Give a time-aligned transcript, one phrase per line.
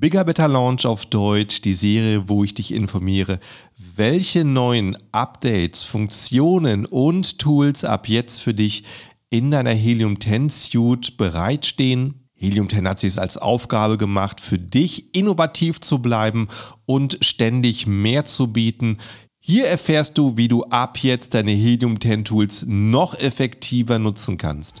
[0.00, 3.40] Bigger Better Launch auf Deutsch, die Serie, wo ich dich informiere,
[3.96, 8.84] welche neuen Updates, Funktionen und Tools ab jetzt für dich
[9.28, 12.28] in deiner Helium 10 Suite bereitstehen.
[12.36, 16.46] Helium 10 hat sich als Aufgabe gemacht, für dich innovativ zu bleiben
[16.86, 18.98] und ständig mehr zu bieten.
[19.40, 24.80] Hier erfährst du, wie du ab jetzt deine Helium 10 Tools noch effektiver nutzen kannst.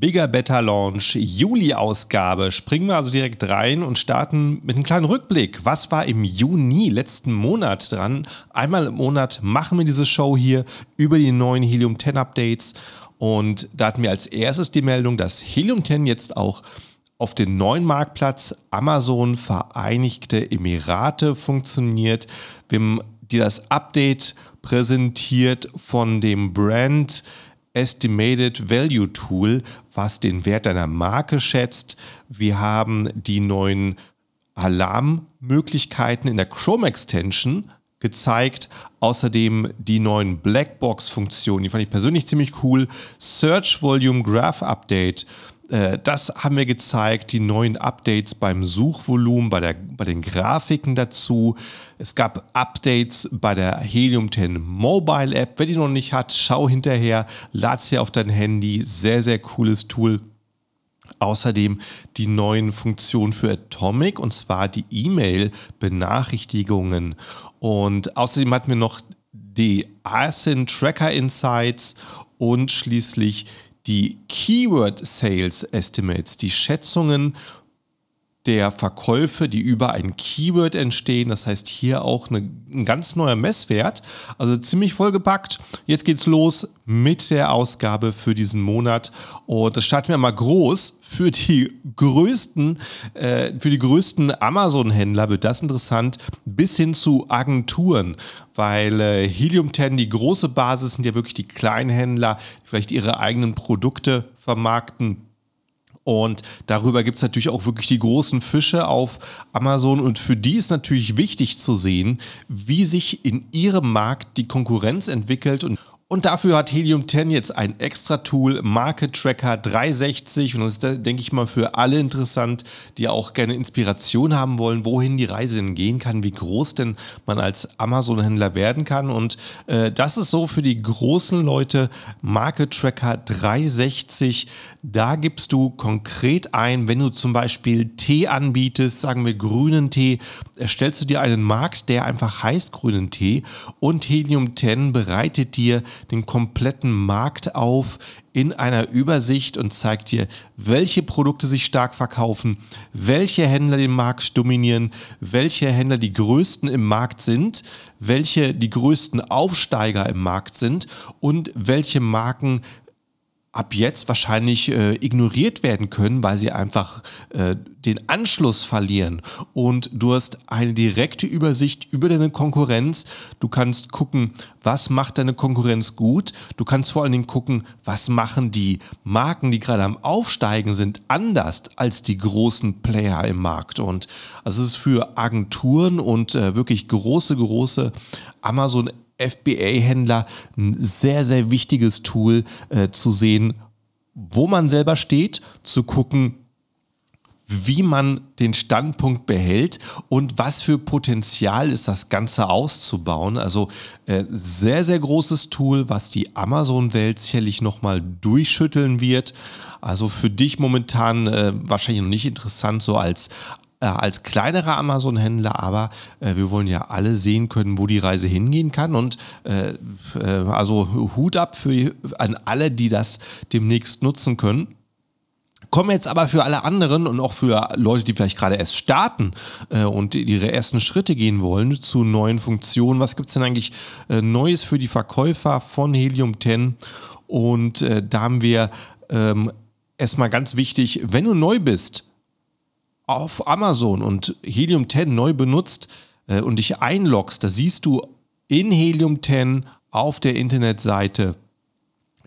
[0.00, 2.52] Bigger Better Launch, Juli-Ausgabe.
[2.52, 5.64] Springen wir also direkt rein und starten mit einem kleinen Rückblick.
[5.64, 8.24] Was war im Juni letzten Monat dran?
[8.50, 10.64] Einmal im Monat machen wir diese Show hier
[10.96, 12.74] über die neuen Helium 10 Updates.
[13.18, 16.62] Und da hatten wir als erstes die Meldung, dass Helium 10 jetzt auch
[17.18, 22.28] auf den neuen Marktplatz Amazon Vereinigte Emirate funktioniert.
[22.68, 27.24] Wir haben dir das Update präsentiert von dem Brand
[27.78, 29.62] Estimated Value Tool,
[29.94, 31.96] was den Wert deiner Marke schätzt.
[32.28, 33.96] Wir haben die neuen
[34.56, 37.70] Alarmmöglichkeiten in der Chrome Extension
[38.00, 38.68] gezeigt.
[38.98, 42.88] Außerdem die neuen Blackbox-Funktionen, die fand ich persönlich ziemlich cool.
[43.18, 45.26] Search Volume Graph Update
[45.68, 51.56] das haben wir gezeigt, die neuen Updates beim Suchvolumen, bei, der, bei den Grafiken dazu.
[51.98, 55.58] Es gab Updates bei der Helium 10 Mobile App.
[55.58, 58.80] Wer die noch nicht hat, schau hinterher, lad sie auf dein Handy.
[58.82, 60.22] Sehr, sehr cooles Tool.
[61.18, 61.80] Außerdem
[62.16, 67.14] die neuen Funktionen für Atomic und zwar die E-Mail-Benachrichtigungen.
[67.58, 69.02] Und außerdem hatten wir noch
[69.32, 71.94] die ASIN Tracker Insights
[72.38, 73.67] und schließlich die
[74.28, 77.36] Keyword Sales Estimates, die Schätzungen
[78.48, 81.28] der Verkäufe, die über ein Keyword entstehen.
[81.28, 84.02] Das heißt hier auch eine, ein ganz neuer Messwert.
[84.38, 85.58] Also ziemlich vollgepackt.
[85.86, 89.12] Jetzt geht's los mit der Ausgabe für diesen Monat.
[89.44, 90.98] Und das starten wir mal groß.
[91.02, 92.78] Für die größten,
[93.12, 96.16] äh, für die größten Amazon-Händler wird das interessant,
[96.46, 98.16] bis hin zu Agenturen,
[98.54, 103.20] weil äh, Helium 10 die große Basis sind ja wirklich die Kleinhändler, die vielleicht ihre
[103.20, 105.27] eigenen Produkte vermarkten
[106.08, 110.00] und darüber gibt es natürlich auch wirklich die großen Fische auf Amazon.
[110.00, 115.08] Und für die ist natürlich wichtig zu sehen, wie sich in ihrem Markt die Konkurrenz
[115.08, 115.78] entwickelt und,
[116.10, 120.54] und dafür hat Helium 10 jetzt ein extra Tool, Market Tracker 360.
[120.54, 122.64] Und das ist, denke ich mal, für alle interessant,
[122.96, 126.96] die auch gerne Inspiration haben wollen, wohin die Reise denn gehen kann, wie groß denn
[127.26, 129.10] man als Amazon-Händler werden kann.
[129.10, 129.36] Und
[129.66, 131.90] äh, das ist so für die großen Leute
[132.22, 134.46] Market Tracker 360.
[134.82, 140.20] Da gibst du konkret ein, wenn du zum Beispiel Tee anbietest, sagen wir grünen Tee,
[140.56, 143.42] erstellst du dir einen Markt, der einfach heißt grünen Tee.
[143.78, 147.98] Und Helium 10 bereitet dir den kompletten Markt auf
[148.32, 152.58] in einer Übersicht und zeigt dir, welche Produkte sich stark verkaufen,
[152.92, 157.64] welche Händler den Markt dominieren, welche Händler die größten im Markt sind,
[157.98, 160.86] welche die größten Aufsteiger im Markt sind
[161.20, 162.62] und welche Marken
[163.52, 169.22] ab jetzt wahrscheinlich äh, ignoriert werden können, weil sie einfach äh, den Anschluss verlieren.
[169.54, 173.06] Und du hast eine direkte Übersicht über deine Konkurrenz.
[173.40, 176.32] Du kannst gucken, was macht deine Konkurrenz gut.
[176.56, 181.00] Du kannst vor allen Dingen gucken, was machen die Marken, die gerade am Aufsteigen sind,
[181.08, 183.80] anders als die großen Player im Markt.
[183.80, 184.08] Und
[184.44, 187.92] also es ist für Agenturen und äh, wirklich große, große
[188.42, 193.54] Amazon FBA-Händler ein sehr, sehr wichtiges Tool äh, zu sehen,
[194.14, 196.34] wo man selber steht, zu gucken,
[197.50, 199.78] wie man den Standpunkt behält
[200.10, 203.38] und was für Potenzial ist das Ganze auszubauen.
[203.38, 203.68] Also
[204.04, 209.32] äh, sehr, sehr großes Tool, was die Amazon-Welt sicherlich nochmal durchschütteln wird.
[209.80, 213.30] Also für dich momentan äh, wahrscheinlich noch nicht interessant, so als
[213.80, 215.90] äh, als kleinerer Amazon-Händler, aber
[216.20, 218.94] äh, wir wollen ja alle sehen können, wo die Reise hingehen kann.
[218.94, 219.74] Und äh,
[220.18, 223.18] äh, also Hut ab für, an alle, die das
[223.52, 224.74] demnächst nutzen können.
[225.70, 229.32] Kommen jetzt aber für alle anderen und auch für Leute, die vielleicht gerade erst starten
[229.68, 233.00] äh, und ihre ersten Schritte gehen wollen zu neuen Funktionen.
[233.00, 233.72] Was gibt es denn eigentlich
[234.08, 236.76] äh, Neues für die Verkäufer von Helium 10?
[237.26, 238.70] Und äh, da haben wir
[239.10, 239.52] ähm,
[239.98, 242.07] erstmal ganz wichtig, wenn du neu bist,
[243.08, 245.88] auf Amazon und Helium 10 neu benutzt
[246.28, 248.02] äh, und dich einloggst, da siehst du
[248.48, 251.34] in Helium 10 auf der Internetseite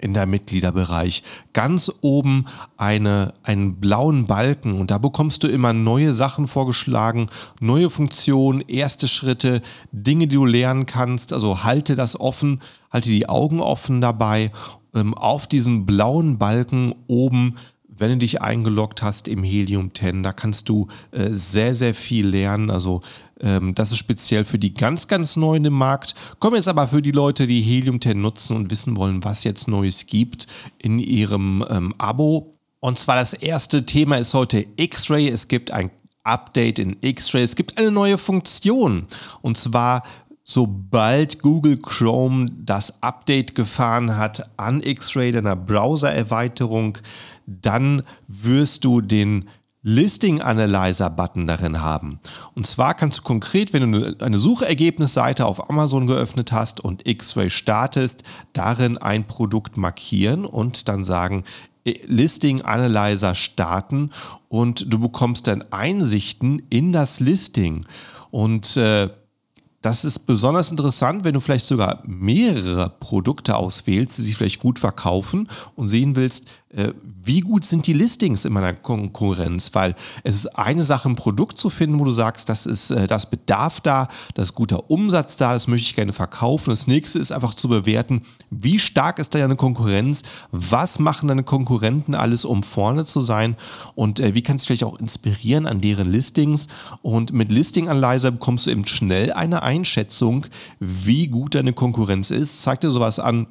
[0.01, 1.21] in der Mitgliederbereich
[1.53, 2.45] ganz oben
[2.75, 7.29] eine, einen blauen Balken und da bekommst du immer neue Sachen vorgeschlagen,
[7.59, 9.61] neue Funktionen, erste Schritte,
[9.91, 11.31] Dinge, die du lernen kannst.
[11.33, 14.51] Also halte das offen, halte die Augen offen dabei.
[14.95, 17.55] Ähm, auf diesen blauen Balken oben
[18.01, 22.27] wenn du dich eingeloggt hast im Helium 10, da kannst du äh, sehr, sehr viel
[22.27, 22.71] lernen.
[22.71, 23.01] Also
[23.39, 26.15] ähm, das ist speziell für die ganz, ganz Neuen im Markt.
[26.39, 29.67] Kommen jetzt aber für die Leute, die Helium 10 nutzen und wissen wollen, was jetzt
[29.67, 30.47] Neues gibt
[30.79, 32.57] in ihrem ähm, Abo.
[32.79, 35.29] Und zwar das erste Thema ist heute X-Ray.
[35.29, 35.91] Es gibt ein
[36.23, 37.43] Update in X-Ray.
[37.43, 39.05] Es gibt eine neue Funktion.
[39.43, 40.01] Und zwar
[40.43, 46.97] sobald Google Chrome das Update gefahren hat an X-Ray, deiner Browser-Erweiterung,
[47.45, 49.45] dann wirst du den
[49.83, 52.19] Listing Analyzer Button darin haben.
[52.53, 57.49] Und zwar kannst du konkret, wenn du eine Suchergebnisseite auf Amazon geöffnet hast und X-Ray
[57.49, 58.23] startest,
[58.53, 61.45] darin ein Produkt markieren und dann sagen,
[61.83, 64.11] äh, Listing Analyzer starten
[64.49, 67.85] und du bekommst dann Einsichten in das Listing.
[68.29, 69.09] Und äh,
[69.81, 74.77] das ist besonders interessant, wenn du vielleicht sogar mehrere Produkte auswählst, die sich vielleicht gut
[74.77, 76.93] verkaufen und sehen willst, äh,
[77.23, 79.71] wie gut sind die Listings in meiner Konkurrenz?
[79.73, 79.93] Weil
[80.23, 83.29] es ist eine Sache, ein Produkt zu finden, wo du sagst, das ist äh, das
[83.29, 86.69] Bedarf da, das ist guter Umsatz da, das möchte ich gerne verkaufen.
[86.69, 92.15] Das nächste ist einfach zu bewerten, wie stark ist deine Konkurrenz, was machen deine Konkurrenten
[92.15, 93.55] alles, um vorne zu sein
[93.95, 96.67] und äh, wie kannst du vielleicht auch inspirieren an deren Listings.
[97.01, 100.45] Und mit Listing Analyzer bekommst du eben schnell eine Einschätzung,
[100.79, 102.61] wie gut deine Konkurrenz ist.
[102.61, 103.47] Zeig dir sowas an,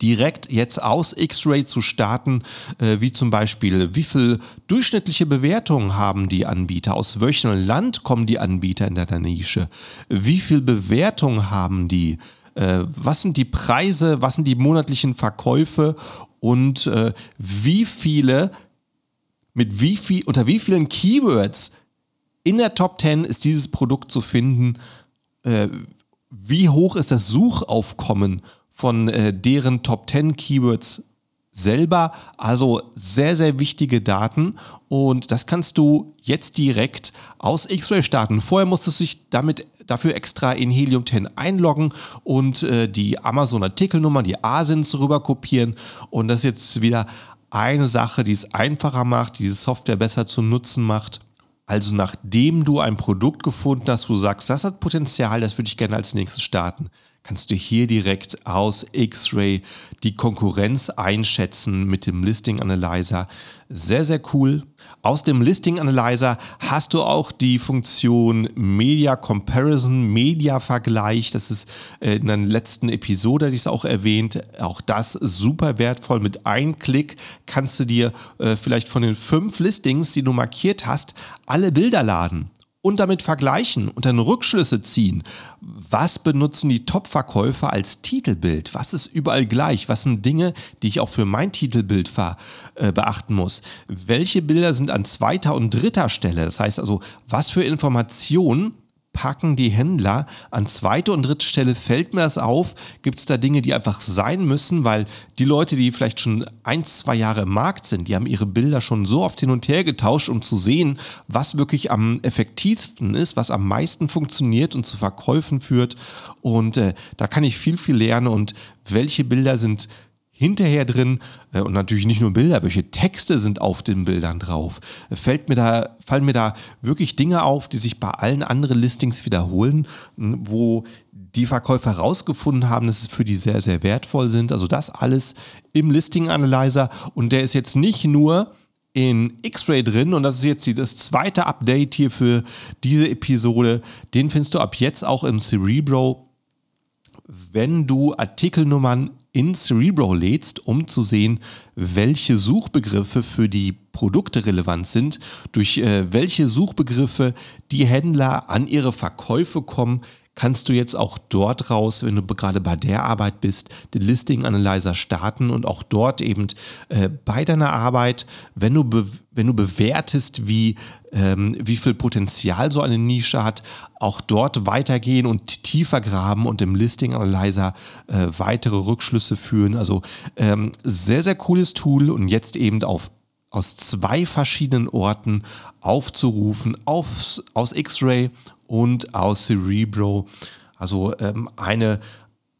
[0.00, 2.42] direkt jetzt aus X-Ray zu starten,
[2.78, 4.38] äh, wie zum Beispiel, wie viel
[4.68, 9.68] durchschnittliche Bewertungen haben die Anbieter, aus welchem Land kommen die Anbieter in deiner Nische,
[10.08, 12.18] wie viel Bewertungen haben die,
[12.54, 15.96] äh, was sind die Preise, was sind die monatlichen Verkäufe?
[16.40, 18.52] Und äh, wie viele,
[19.54, 21.72] mit wie viel, unter wie vielen Keywords
[22.44, 24.78] in der Top 10 ist dieses Produkt zu finden,
[25.42, 25.68] äh,
[26.30, 31.04] wie hoch ist das Suchaufkommen von äh, deren Top 10 Keywords
[31.50, 32.12] selber.
[32.36, 34.56] Also sehr, sehr wichtige Daten
[34.88, 38.40] und das kannst du jetzt direkt aus X-Ray starten.
[38.40, 41.92] Vorher musstest du dich damit dafür extra in Helium 10 einloggen
[42.22, 45.74] und äh, die Amazon-Artikelnummer, die ASINs rüber kopieren
[46.10, 47.06] und das ist jetzt wieder
[47.50, 51.20] eine Sache, die es einfacher macht, die diese Software besser zu nutzen macht.
[51.68, 55.68] Also nachdem du ein Produkt gefunden hast, wo du sagst, das hat Potenzial, das würde
[55.68, 56.88] ich gerne als nächstes starten,
[57.28, 59.60] kannst du hier direkt aus X-Ray
[60.02, 63.28] die Konkurrenz einschätzen mit dem Listing Analyzer.
[63.68, 64.62] Sehr, sehr cool.
[65.02, 71.30] Aus dem Listing Analyzer hast du auch die Funktion Media Comparison, Media Vergleich.
[71.30, 71.68] Das ist
[72.00, 74.40] äh, in der letzten Episode, die ich auch erwähnt.
[74.58, 76.20] Auch das super wertvoll.
[76.20, 80.86] Mit einem Klick kannst du dir äh, vielleicht von den fünf Listings, die du markiert
[80.86, 81.12] hast,
[81.44, 85.24] alle Bilder laden und damit vergleichen und dann Rückschlüsse ziehen.
[85.60, 88.74] Was benutzen die Top-Verkäufer als Titelbild?
[88.74, 89.88] Was ist überall gleich?
[89.88, 92.10] Was sind Dinge, die ich auch für mein Titelbild
[92.76, 93.62] äh, beachten muss?
[93.88, 96.44] Welche Bilder sind an zweiter und dritter Stelle?
[96.44, 98.76] Das heißt also, was für Informationen
[99.18, 103.36] packen die Händler an zweite und dritte Stelle, fällt mir das auf, gibt es da
[103.36, 105.06] Dinge, die einfach sein müssen, weil
[105.40, 108.80] die Leute, die vielleicht schon ein, zwei Jahre im Markt sind, die haben ihre Bilder
[108.80, 113.36] schon so oft hin und her getauscht, um zu sehen, was wirklich am effektivsten ist,
[113.36, 115.96] was am meisten funktioniert und zu Verkäufen führt.
[116.40, 118.28] Und äh, da kann ich viel, viel lernen.
[118.28, 118.54] Und
[118.88, 119.88] welche Bilder sind
[120.38, 121.18] hinterher drin
[121.52, 124.78] äh, und natürlich nicht nur Bilder, welche Texte sind auf den Bildern drauf.
[125.12, 129.26] Fällt mir da, fallen mir da wirklich Dinge auf, die sich bei allen anderen Listings
[129.26, 130.84] wiederholen, wo
[131.34, 134.52] die Verkäufer herausgefunden haben, dass es für die sehr, sehr wertvoll sind.
[134.52, 135.34] Also das alles
[135.72, 138.52] im Listing Analyzer und der ist jetzt nicht nur
[138.92, 142.44] in X-Ray drin und das ist jetzt das zweite Update hier für
[142.84, 143.82] diese Episode.
[144.14, 146.28] Den findest du ab jetzt auch im Cerebro.
[147.26, 151.40] Wenn du Artikelnummern in Cerebro lädst, um zu sehen,
[151.74, 155.20] welche Suchbegriffe für die Produkte relevant sind,
[155.52, 157.34] durch äh, welche Suchbegriffe
[157.70, 160.02] die Händler an ihre Verkäufe kommen,
[160.38, 164.46] kannst du jetzt auch dort raus, wenn du gerade bei der Arbeit bist, den Listing
[164.46, 166.46] Analyzer starten und auch dort eben
[166.90, 168.84] äh, bei deiner Arbeit, wenn du,
[169.32, 170.76] wenn du bewertest, wie,
[171.10, 173.64] ähm, wie viel Potenzial so eine Nische hat,
[173.98, 177.74] auch dort weitergehen und tiefer graben und im Listing Analyzer
[178.06, 179.74] äh, weitere Rückschlüsse führen.
[179.74, 180.02] Also
[180.36, 183.10] ähm, sehr, sehr cooles Tool und jetzt eben auf
[183.50, 185.42] aus zwei verschiedenen Orten
[185.80, 188.30] aufzurufen, aus, aus X-Ray
[188.68, 190.28] und aus Cerebro.
[190.76, 191.98] Also ähm, eine,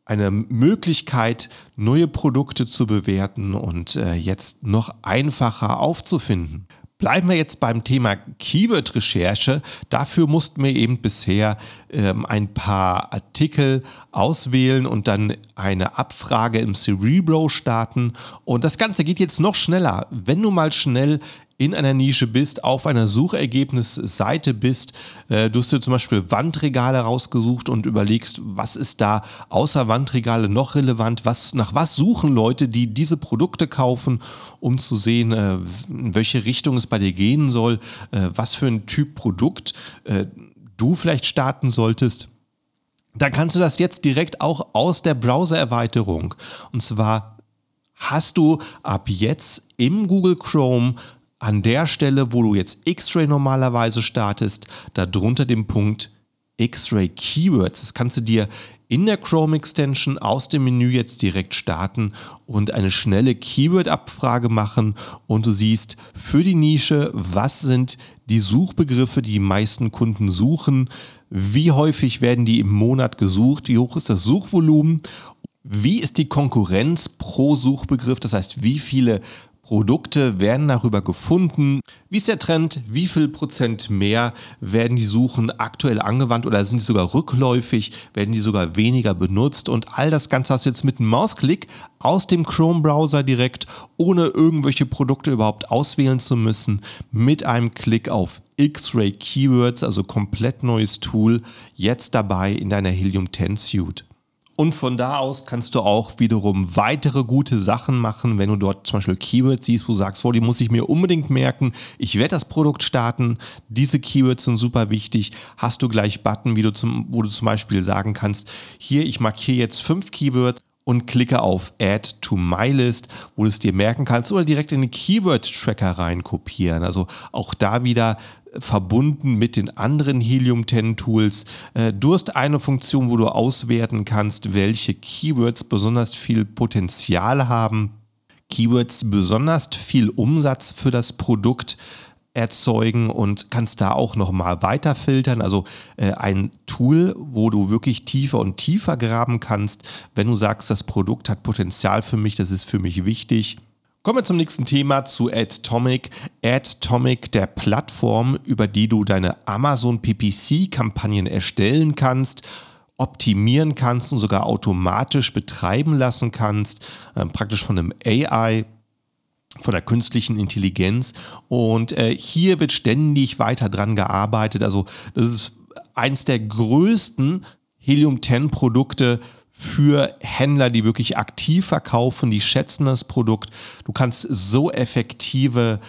[0.04, 6.66] eine Möglichkeit, neue Produkte zu bewerten und äh, jetzt noch einfacher aufzufinden.
[6.98, 9.62] Bleiben wir jetzt beim Thema Keyword-Recherche.
[9.88, 11.56] Dafür mussten wir eben bisher
[11.90, 18.14] ähm, ein paar Artikel auswählen und dann eine Abfrage im Cerebro starten.
[18.44, 20.08] Und das Ganze geht jetzt noch schneller.
[20.10, 21.20] Wenn du mal schnell
[21.58, 24.92] in einer Nische bist, auf einer Suchergebnisseite bist,
[25.28, 30.48] äh, du hast dir zum Beispiel Wandregale rausgesucht und überlegst, was ist da außer Wandregale
[30.48, 34.22] noch relevant, was, nach was suchen Leute, die diese Produkte kaufen,
[34.60, 35.54] um zu sehen, äh,
[35.88, 37.80] in welche Richtung es bei dir gehen soll,
[38.12, 39.74] äh, was für ein Typ Produkt
[40.04, 40.26] äh,
[40.76, 42.28] du vielleicht starten solltest.
[43.16, 46.36] Dann kannst du das jetzt direkt auch aus der Browser-Erweiterung.
[46.70, 47.38] Und zwar
[47.96, 50.94] hast du ab jetzt im Google Chrome
[51.38, 56.10] an der Stelle, wo du jetzt X-Ray normalerweise startest, darunter dem Punkt
[56.56, 57.80] X-Ray Keywords.
[57.80, 58.48] Das kannst du dir
[58.88, 62.14] in der Chrome Extension aus dem Menü jetzt direkt starten
[62.46, 64.94] und eine schnelle Keyword-Abfrage machen
[65.26, 70.88] und du siehst für die Nische, was sind die Suchbegriffe, die die meisten Kunden suchen,
[71.30, 75.02] wie häufig werden die im Monat gesucht, wie hoch ist das Suchvolumen
[75.70, 78.20] wie ist die Konkurrenz pro Suchbegriff?
[78.20, 79.20] Das heißt, wie viele
[79.68, 81.82] Produkte werden darüber gefunden.
[82.08, 82.80] Wie ist der Trend?
[82.88, 84.32] Wie viel Prozent mehr
[84.62, 87.92] werden die Suchen aktuell angewandt oder sind die sogar rückläufig?
[88.14, 89.68] Werden die sogar weniger benutzt?
[89.68, 91.66] Und all das Ganze hast du jetzt mit einem Mausklick
[91.98, 93.66] aus dem Chrome-Browser direkt,
[93.98, 96.80] ohne irgendwelche Produkte überhaupt auswählen zu müssen,
[97.12, 101.42] mit einem Klick auf X-Ray Keywords, also komplett neues Tool,
[101.76, 104.07] jetzt dabei in deiner Helium 10 Suite.
[104.60, 108.88] Und von da aus kannst du auch wiederum weitere gute Sachen machen, wenn du dort
[108.88, 111.72] zum Beispiel Keywords siehst, wo du sagst, vor, die muss ich mir unbedingt merken.
[111.96, 113.38] Ich werde das Produkt starten.
[113.68, 115.30] Diese Keywords sind super wichtig.
[115.58, 119.20] Hast du gleich Button, wie du zum, wo du zum Beispiel sagen kannst, hier, ich
[119.20, 123.74] markiere jetzt fünf Keywords und klicke auf Add to My List, wo du es dir
[123.74, 126.82] merken kannst oder direkt in den Keyword-Tracker rein kopieren.
[126.82, 128.16] Also auch da wieder
[128.58, 131.44] verbunden mit den anderen Helium 10 Tools.
[131.74, 137.92] Äh, du hast eine Funktion, wo du auswerten kannst, welche Keywords besonders viel Potenzial haben.
[138.50, 141.76] Keywords besonders viel Umsatz für das Produkt
[142.34, 145.42] erzeugen und kannst da auch nochmal weiter filtern.
[145.42, 145.64] Also
[145.96, 149.82] äh, ein Tool, wo du wirklich tiefer und tiefer graben kannst,
[150.14, 153.58] wenn du sagst, das Produkt hat Potenzial für mich, das ist für mich wichtig.
[154.08, 156.08] Kommen wir zum nächsten Thema zu Adtomic.
[156.42, 162.40] Adtomic, der Plattform, über die du deine Amazon PPC-Kampagnen erstellen kannst
[162.96, 166.86] optimieren kannst und sogar automatisch betreiben lassen kannst,
[167.16, 168.64] äh, praktisch von einem AI
[169.60, 171.12] von der künstlichen Intelligenz.
[171.48, 174.62] Und äh, hier wird ständig weiter dran gearbeitet.
[174.62, 175.52] Also das ist
[175.92, 177.44] eins der größten
[177.76, 179.20] Helium-10-Produkte
[179.60, 183.50] für Händler, die wirklich aktiv verkaufen, die schätzen das Produkt.
[183.84, 185.80] Du kannst so effektive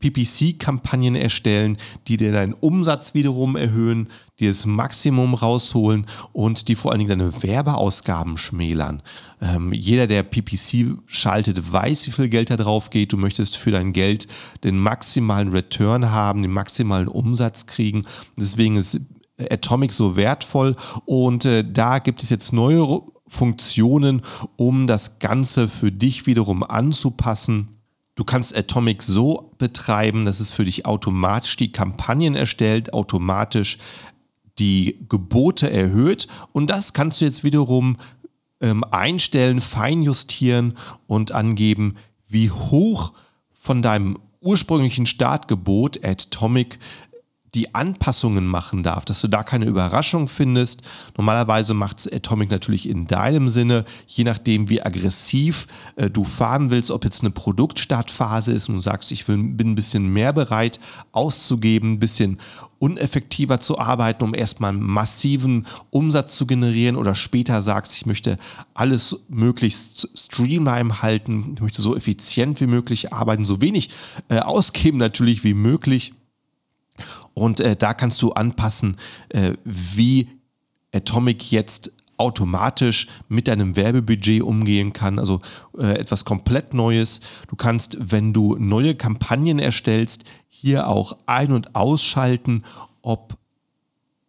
[0.00, 4.08] PPC-Kampagnen erstellen, die dir deinen Umsatz wiederum erhöhen,
[4.38, 9.02] die das Maximum rausholen und die vor allen Dingen deine Werbeausgaben schmälern.
[9.40, 13.14] Ähm, jeder, der PPC schaltet, weiß, wie viel Geld da drauf geht.
[13.14, 14.28] Du möchtest für dein Geld
[14.64, 18.04] den maximalen Return haben, den maximalen Umsatz kriegen.
[18.36, 19.00] Deswegen ist
[19.50, 20.76] Atomic so wertvoll.
[21.04, 24.22] Und äh, da gibt es jetzt neue Funktionen,
[24.56, 27.80] um das Ganze für dich wiederum anzupassen.
[28.14, 33.78] Du kannst Atomic so betreiben, dass es für dich automatisch die Kampagnen erstellt, automatisch
[34.58, 36.28] die Gebote erhöht.
[36.52, 37.96] Und das kannst du jetzt wiederum
[38.60, 41.96] ähm, einstellen, feinjustieren und angeben,
[42.28, 43.12] wie hoch
[43.50, 46.78] von deinem ursprünglichen Startgebot Atomic
[47.54, 50.80] die Anpassungen machen darf, dass du da keine Überraschung findest.
[51.18, 55.66] Normalerweise macht es Atomic natürlich in deinem Sinne, je nachdem, wie aggressiv
[55.96, 59.72] äh, du fahren willst, ob jetzt eine Produktstartphase ist und du sagst, ich will, bin
[59.72, 60.80] ein bisschen mehr bereit
[61.12, 62.38] auszugeben, ein bisschen
[62.78, 68.38] uneffektiver zu arbeiten, um erstmal massiven Umsatz zu generieren oder später sagst, ich möchte
[68.74, 73.90] alles möglichst streamline halten, ich möchte so effizient wie möglich arbeiten, so wenig
[74.30, 76.14] äh, ausgeben natürlich wie möglich
[77.34, 78.96] und äh, da kannst du anpassen,
[79.30, 80.28] äh, wie
[80.92, 85.18] Atomic jetzt automatisch mit deinem Werbebudget umgehen kann.
[85.18, 85.40] Also
[85.76, 87.20] äh, etwas komplett Neues.
[87.48, 92.62] Du kannst, wenn du neue Kampagnen erstellst, hier auch ein- und ausschalten,
[93.02, 93.36] ob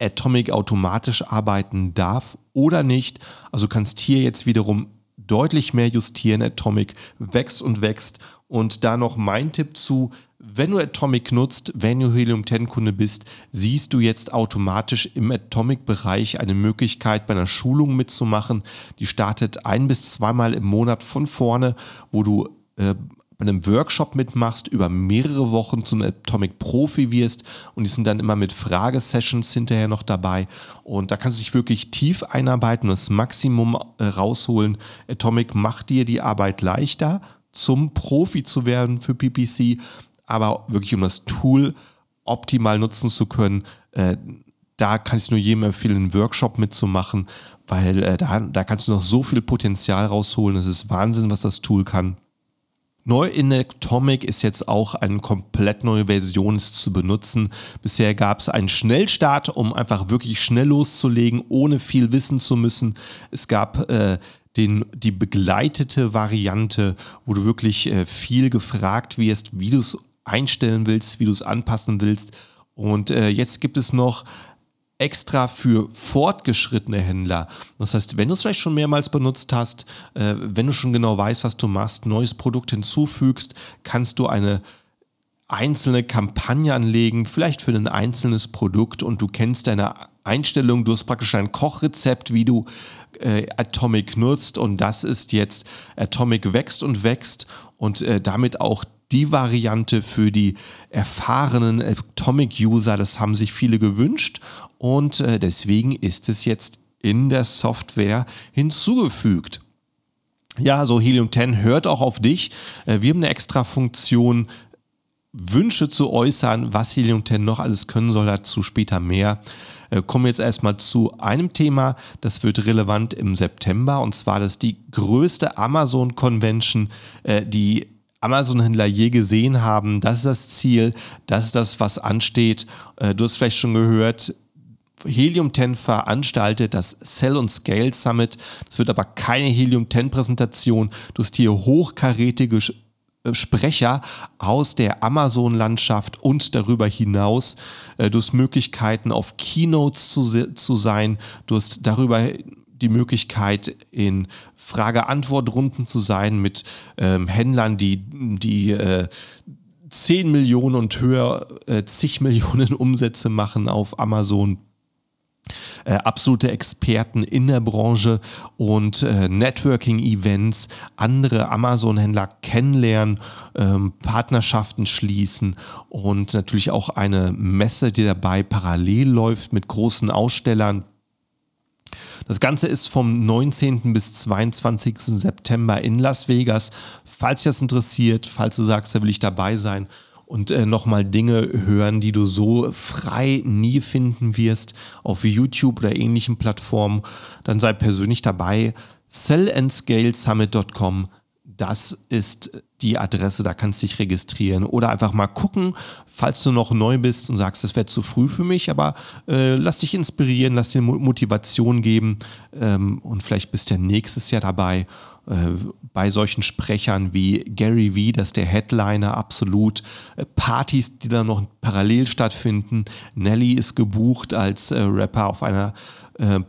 [0.01, 3.19] Atomic automatisch arbeiten darf oder nicht.
[3.51, 4.87] Also kannst hier jetzt wiederum
[5.17, 6.41] deutlich mehr justieren.
[6.41, 8.19] Atomic wächst und wächst.
[8.47, 10.11] Und da noch mein Tipp zu,
[10.45, 15.31] wenn du Atomic nutzt, wenn du Helium 10 Kunde bist, siehst du jetzt automatisch im
[15.31, 18.63] Atomic-Bereich eine Möglichkeit, bei einer Schulung mitzumachen.
[18.99, 21.75] Die startet ein bis zweimal im Monat von vorne,
[22.11, 22.93] wo du äh,
[23.37, 28.19] bei einem Workshop mitmachst, über mehrere Wochen zum Atomic Profi wirst und die sind dann
[28.19, 30.47] immer mit Fragesessions hinterher noch dabei
[30.83, 34.77] und da kannst du dich wirklich tief einarbeiten und das Maximum äh, rausholen.
[35.09, 37.21] Atomic macht dir die Arbeit leichter,
[37.51, 39.79] zum Profi zu werden für PPC,
[40.33, 41.73] aber wirklich um das Tool
[42.25, 44.17] optimal nutzen zu können, äh,
[44.77, 47.27] da kann ich nur jedem empfehlen, einen Workshop mitzumachen,
[47.67, 50.57] weil äh, da, da kannst du noch so viel Potenzial rausholen.
[50.57, 52.17] Es ist Wahnsinn, was das Tool kann.
[53.05, 57.49] Neu in Atomic ist jetzt auch eine komplett neue Version zu benutzen.
[57.81, 62.95] Bisher gab es einen Schnellstart, um einfach wirklich schnell loszulegen, ohne viel wissen zu müssen.
[63.29, 64.19] Es gab äh,
[64.55, 70.87] den, die begleitete Variante, wo du wirklich äh, viel gefragt wirst, wie du es einstellen
[70.87, 72.31] willst, wie du es anpassen willst.
[72.75, 74.25] Und äh, jetzt gibt es noch
[74.97, 77.47] extra für fortgeschrittene Händler.
[77.77, 81.17] Das heißt, wenn du es vielleicht schon mehrmals benutzt hast, äh, wenn du schon genau
[81.17, 83.53] weißt, was du machst, neues Produkt hinzufügst,
[83.83, 84.61] kannst du eine
[85.47, 91.03] einzelne Kampagne anlegen, vielleicht für ein einzelnes Produkt und du kennst deine Einstellung, du hast
[91.03, 92.65] praktisch ein Kochrezept, wie du
[93.19, 97.45] äh, Atomic nutzt und das ist jetzt Atomic wächst und wächst
[97.77, 100.55] und äh, damit auch die Variante für die
[100.89, 102.97] erfahrenen Atomic-User.
[102.97, 104.41] Das haben sich viele gewünscht
[104.79, 109.61] und äh, deswegen ist es jetzt in der Software hinzugefügt.
[110.57, 112.51] Ja, so Helium 10 hört auch auf dich.
[112.85, 114.47] Äh, wir haben eine extra Funktion,
[115.31, 119.41] Wünsche zu äußern, was Helium 10 noch alles können soll, dazu später mehr.
[119.89, 124.39] Äh, kommen wir jetzt erstmal zu einem Thema, das wird relevant im September und zwar
[124.39, 126.89] das ist die größte Amazon Convention,
[127.47, 127.92] die
[128.23, 130.01] Amazon-Händler je gesehen haben.
[130.01, 130.93] Das ist das Ziel,
[131.27, 132.67] das ist das, was ansteht.
[133.15, 134.33] Du hast vielleicht schon gehört,
[135.05, 138.37] Helium 10 veranstaltet das Cell und Scale Summit.
[138.67, 140.89] Das wird aber keine Helium 10 Präsentation.
[141.13, 142.59] Du hast hier hochkarätige
[143.23, 144.01] äh, Sprecher
[144.37, 147.55] aus der Amazon-Landschaft und darüber hinaus.
[147.97, 151.17] Äh, du hast Möglichkeiten auf Keynotes zu, zu sein.
[151.47, 152.21] Du hast darüber
[152.83, 156.63] die Möglichkeit, in Frage-Antwort-Runden zu sein mit
[156.97, 159.07] ähm, Händlern, die, die äh,
[159.89, 164.59] 10 Millionen und höher, äh, zig Millionen Umsätze machen auf Amazon
[165.85, 168.21] äh, absolute Experten in der Branche
[168.55, 173.19] und äh, Networking-Events, andere Amazon-Händler kennenlernen,
[173.55, 175.57] ähm, Partnerschaften schließen
[175.89, 180.85] und natürlich auch eine Messe, die dabei parallel läuft mit großen Ausstellern.
[182.27, 183.93] Das Ganze ist vom 19.
[183.93, 184.97] bis 22.
[184.97, 186.71] September in Las Vegas.
[187.03, 189.87] Falls dich das interessiert, falls du sagst, da will ich dabei sein,
[190.25, 195.95] und äh, nochmal Dinge hören, die du so frei nie finden wirst auf YouTube oder
[195.95, 197.03] ähnlichen Plattformen,
[197.43, 198.73] dann sei persönlich dabei.
[199.09, 201.09] sellandscalesummit.com
[201.57, 205.73] das ist die Adresse, da kannst du dich registrieren oder einfach mal gucken,
[206.05, 208.95] falls du noch neu bist und sagst, das wäre zu früh für mich, aber
[209.27, 212.19] äh, lass dich inspirieren, lass dir Motivation geben
[212.59, 214.85] ähm, und vielleicht bist du ja nächstes Jahr dabei
[215.27, 215.35] äh,
[215.93, 219.83] bei solchen Sprechern wie Gary Vee, das ist der Headliner, absolut.
[220.15, 222.85] Äh, Partys, die dann noch parallel stattfinden.
[223.15, 225.73] Nelly ist gebucht als äh, Rapper auf einer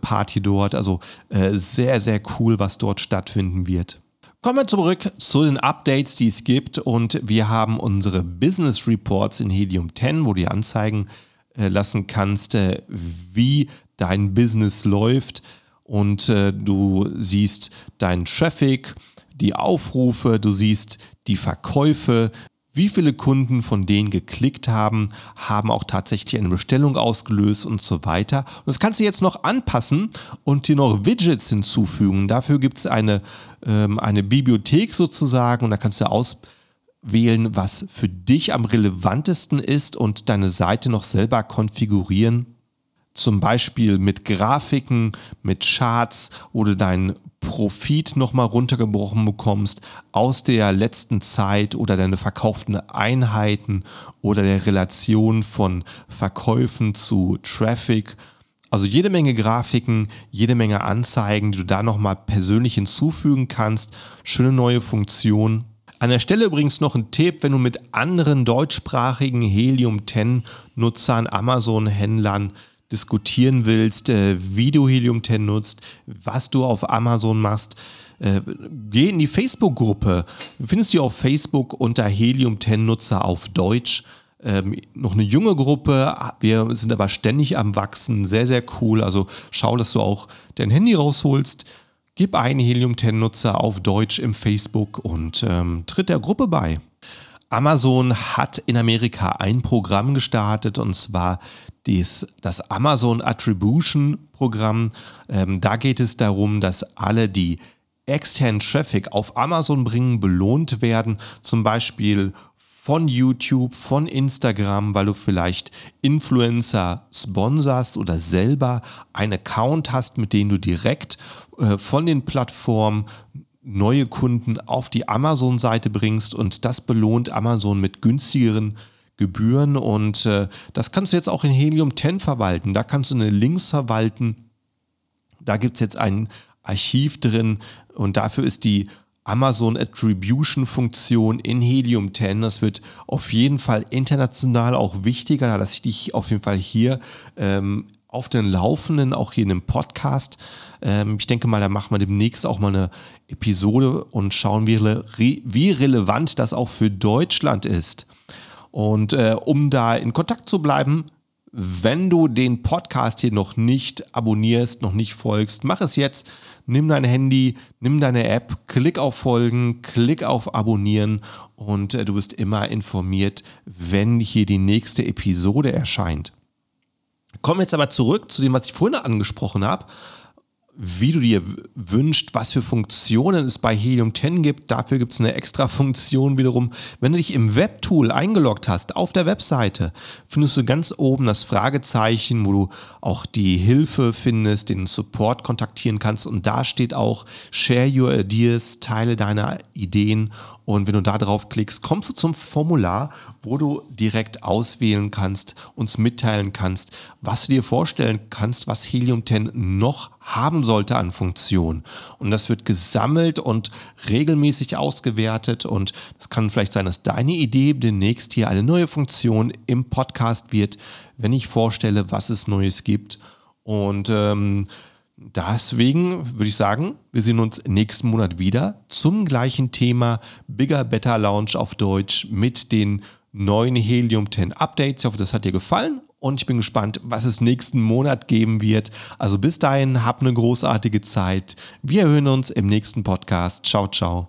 [0.02, 0.74] Party dort.
[0.74, 3.98] Also sehr, sehr cool, was dort stattfinden wird.
[4.44, 6.76] Kommen wir zurück zu den Updates, die es gibt.
[6.78, 11.08] Und wir haben unsere Business Reports in Helium 10, wo du anzeigen
[11.56, 12.54] lassen kannst,
[12.88, 15.40] wie dein Business läuft
[15.82, 18.94] und äh, du siehst deinen Traffic,
[19.34, 22.30] die Aufrufe, du siehst die Verkäufe,
[22.74, 28.04] wie viele Kunden von denen geklickt haben, haben auch tatsächlich eine Bestellung ausgelöst und so
[28.04, 28.38] weiter.
[28.38, 30.10] Und das kannst du jetzt noch anpassen
[30.42, 32.28] und dir noch Widgets hinzufügen.
[32.28, 33.22] Dafür gibt es eine,
[33.64, 39.96] ähm, eine Bibliothek sozusagen und da kannst du auswählen, was für dich am relevantesten ist
[39.96, 42.46] und deine Seite noch selber konfigurieren
[43.14, 46.30] zum Beispiel mit Grafiken, mit Charts,
[46.64, 49.80] du deinen Profit nochmal runtergebrochen bekommst
[50.12, 53.84] aus der letzten Zeit oder deine verkauften Einheiten
[54.22, 58.16] oder der Relation von Verkäufen zu Traffic.
[58.70, 63.92] Also jede Menge Grafiken, jede Menge Anzeigen, die du da nochmal persönlich hinzufügen kannst.
[64.24, 65.64] Schöne neue Funktion.
[66.00, 70.42] An der Stelle übrigens noch ein Tipp, wenn du mit anderen deutschsprachigen Helium 10
[70.74, 72.52] Nutzern, Amazon-Händlern
[72.94, 77.76] diskutieren willst, äh, wie du Helium 10 nutzt, was du auf Amazon machst,
[78.20, 78.40] äh,
[78.90, 80.24] geh in die Facebook-Gruppe.
[80.64, 84.04] Findest du auf Facebook unter Helium 10 Nutzer auf Deutsch.
[84.42, 89.02] Ähm, noch eine junge Gruppe, wir sind aber ständig am Wachsen, sehr, sehr cool.
[89.02, 91.64] Also schau, dass du auch dein Handy rausholst,
[92.14, 96.78] gib einen Helium 10 Nutzer auf Deutsch im Facebook und ähm, tritt der Gruppe bei.
[97.54, 101.38] Amazon hat in Amerika ein Programm gestartet und zwar
[101.86, 104.90] dies, das Amazon Attribution Programm.
[105.28, 107.60] Ähm, da geht es darum, dass alle, die
[108.06, 111.18] externen Traffic auf Amazon bringen, belohnt werden.
[111.42, 115.70] Zum Beispiel von YouTube, von Instagram, weil du vielleicht
[116.02, 121.18] Influencer sponsorst oder selber einen Account hast, mit dem du direkt
[121.58, 123.06] äh, von den Plattformen
[123.64, 128.76] neue Kunden auf die Amazon-Seite bringst und das belohnt Amazon mit günstigeren
[129.16, 132.74] Gebühren und äh, das kannst du jetzt auch in Helium 10 verwalten.
[132.74, 134.50] Da kannst du eine Links verwalten.
[135.40, 136.28] Da gibt es jetzt ein
[136.62, 137.58] Archiv drin
[137.94, 138.88] und dafür ist die
[139.22, 142.42] Amazon Attribution Funktion in Helium 10.
[142.42, 145.46] Das wird auf jeden Fall international auch wichtiger.
[145.46, 147.00] Da lasse ich dich auf jeden Fall hier
[147.36, 150.38] ähm, auf den Laufenden, auch hier in dem Podcast.
[150.82, 152.90] Ähm, ich denke mal, da machen wir demnächst auch mal eine
[153.28, 158.06] Episode und schauen, wie, wie relevant das auch für Deutschland ist.
[158.70, 161.04] Und äh, um da in Kontakt zu bleiben,
[161.56, 166.28] wenn du den Podcast hier noch nicht abonnierst, noch nicht folgst, mach es jetzt.
[166.66, 171.20] Nimm dein Handy, nimm deine App, klick auf Folgen, klick auf Abonnieren
[171.54, 176.32] und äh, du wirst immer informiert, wenn hier die nächste Episode erscheint.
[177.40, 179.86] Kommen jetzt aber zurück zu dem, was ich vorhin angesprochen habe
[180.76, 181.42] wie du dir
[181.74, 184.70] wünschst, was für Funktionen es bei Helium 10 gibt.
[184.70, 186.72] Dafür gibt es eine extra Funktion wiederum.
[187.00, 189.92] Wenn du dich im Webtool eingeloggt hast, auf der Webseite,
[190.26, 192.68] findest du ganz oben das Fragezeichen, wo du
[193.00, 196.26] auch die Hilfe findest, den Support kontaktieren kannst.
[196.26, 200.32] Und da steht auch Share your ideas, teile deine Ideen
[200.66, 203.10] und wenn du da drauf klickst, kommst du zum Formular,
[203.42, 209.26] wo du direkt auswählen kannst, uns mitteilen kannst, was du dir vorstellen kannst, was Helium
[209.26, 211.82] 10 noch haben sollte an Funktion.
[212.18, 213.70] Und das wird gesammelt und
[214.08, 215.66] regelmäßig ausgewertet.
[215.66, 220.52] Und es kann vielleicht sein, dass deine Idee demnächst hier eine neue Funktion im Podcast
[220.52, 220.78] wird,
[221.18, 223.18] wenn ich vorstelle, was es Neues gibt.
[223.64, 224.66] Und ähm,
[225.16, 231.18] Deswegen würde ich sagen, wir sehen uns nächsten Monat wieder zum gleichen Thema Bigger Better
[231.18, 235.02] Launch auf Deutsch mit den neuen Helium 10 Updates.
[235.02, 238.60] Ich hoffe, das hat dir gefallen und ich bin gespannt, was es nächsten Monat geben
[238.60, 238.90] wird.
[239.18, 241.54] Also bis dahin, hab eine großartige Zeit.
[241.82, 243.66] Wir hören uns im nächsten Podcast.
[243.66, 244.22] Ciao, ciao.